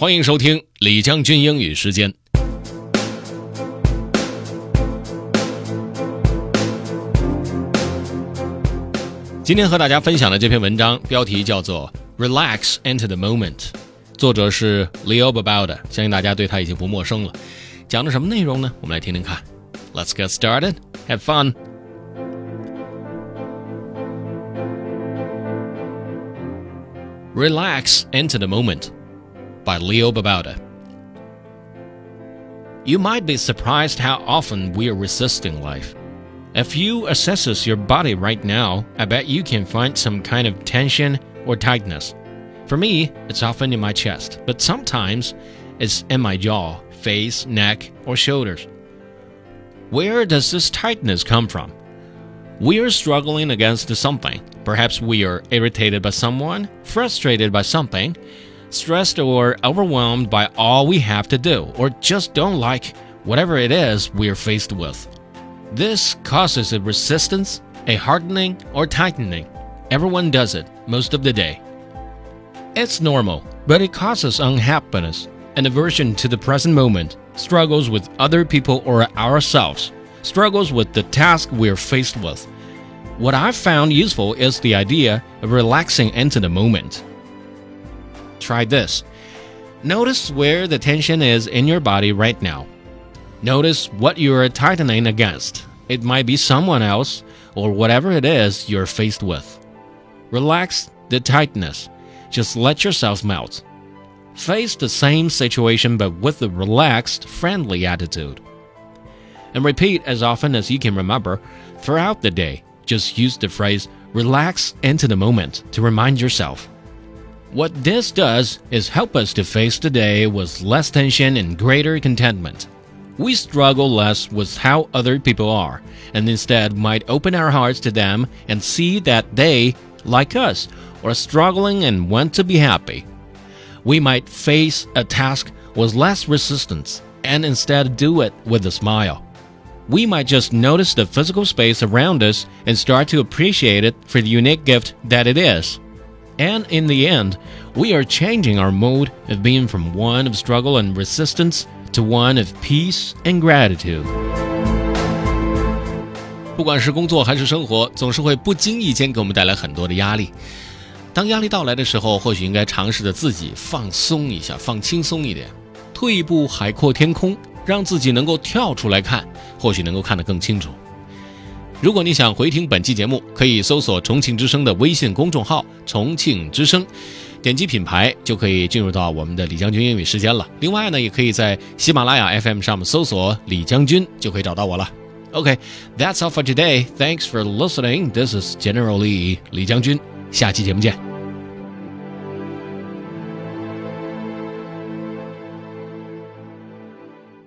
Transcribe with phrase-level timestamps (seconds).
[0.00, 2.14] 欢迎收听李将军英语时间。
[9.42, 11.92] 今天和大家分享的这篇文章标题叫做
[12.24, 13.56] 《Relax into the Moment》，
[14.16, 17.32] 作者是 Leo Babauta，相信大家对他已经不陌生了。
[17.88, 18.70] 讲的什么内容呢？
[18.80, 19.42] 我们来听听看。
[19.92, 20.74] Let's get started.
[21.08, 21.54] Have fun.
[27.34, 28.90] Relax into the Moment
[29.68, 30.58] by Leo Babauta.
[32.86, 35.94] You might be surprised how often we are resisting life.
[36.54, 40.64] If you assesses your body right now, I bet you can find some kind of
[40.64, 42.14] tension or tightness.
[42.64, 45.34] For me, it's often in my chest, but sometimes
[45.78, 48.66] it's in my jaw, face, neck, or shoulders.
[49.90, 51.74] Where does this tightness come from?
[52.58, 54.40] We are struggling against something.
[54.64, 58.16] Perhaps we are irritated by someone, frustrated by something,
[58.70, 63.70] stressed or overwhelmed by all we have to do, or just don't like whatever it
[63.70, 65.08] is we are faced with.
[65.72, 69.46] This causes a resistance, a hardening, or tightening.
[69.90, 71.60] Everyone does it most of the day.
[72.74, 78.44] It's normal, but it causes unhappiness, an aversion to the present moment, struggles with other
[78.44, 82.44] people or ourselves, struggles with the task we're faced with.
[83.18, 87.04] What I've found useful is the idea of relaxing into the moment.
[88.48, 89.04] Try this.
[89.82, 92.66] Notice where the tension is in your body right now.
[93.42, 95.66] Notice what you're tightening against.
[95.90, 97.22] It might be someone else
[97.54, 99.46] or whatever it is you're faced with.
[100.30, 101.90] Relax the tightness.
[102.30, 103.62] Just let yourself melt.
[104.32, 108.40] Face the same situation but with a relaxed, friendly attitude.
[109.52, 111.38] And repeat as often as you can remember
[111.80, 112.64] throughout the day.
[112.86, 116.66] Just use the phrase relax into the moment to remind yourself.
[117.52, 121.98] What this does is help us to face the day with less tension and greater
[121.98, 122.68] contentment.
[123.16, 125.80] We struggle less with how other people are,
[126.12, 130.68] and instead might open our hearts to them and see that they, like us,
[131.02, 133.06] are struggling and want to be happy.
[133.82, 139.24] We might face a task with less resistance and instead do it with a smile.
[139.88, 144.20] We might just notice the physical space around us and start to appreciate it for
[144.20, 145.80] the unique gift that it is.
[146.38, 147.32] And in the end,
[147.74, 152.38] we are changing our mode of being from one of struggle and resistance to one
[152.38, 154.04] of peace and gratitude.
[156.56, 160.30] 不管是工作还是生活，总是会不经意间给我们带来很多的压力。
[161.12, 165.48] 当压力到来的时候，或许应该尝试着自己放松一下，放轻松一点，
[165.92, 169.26] 退一步海阔天空，让自己能够跳出来看，
[169.58, 170.70] 或许能够看得更清楚。
[171.80, 176.84] 如果你想回听本期节目，可以搜索重庆之声的微信公众号“重庆之声”，
[177.40, 180.44] 点击品牌就可以进入到我们的李将军英语时间了。
[180.58, 184.90] 另外呢，也可以在喜马拉雅 FM 上面搜索“李将军”，就可以找到我了。
[185.30, 186.84] OK，that's all for today.
[186.98, 188.10] Thanks for listening.
[188.10, 190.00] This is General Lee 李将军。
[190.32, 191.07] 下期节目见。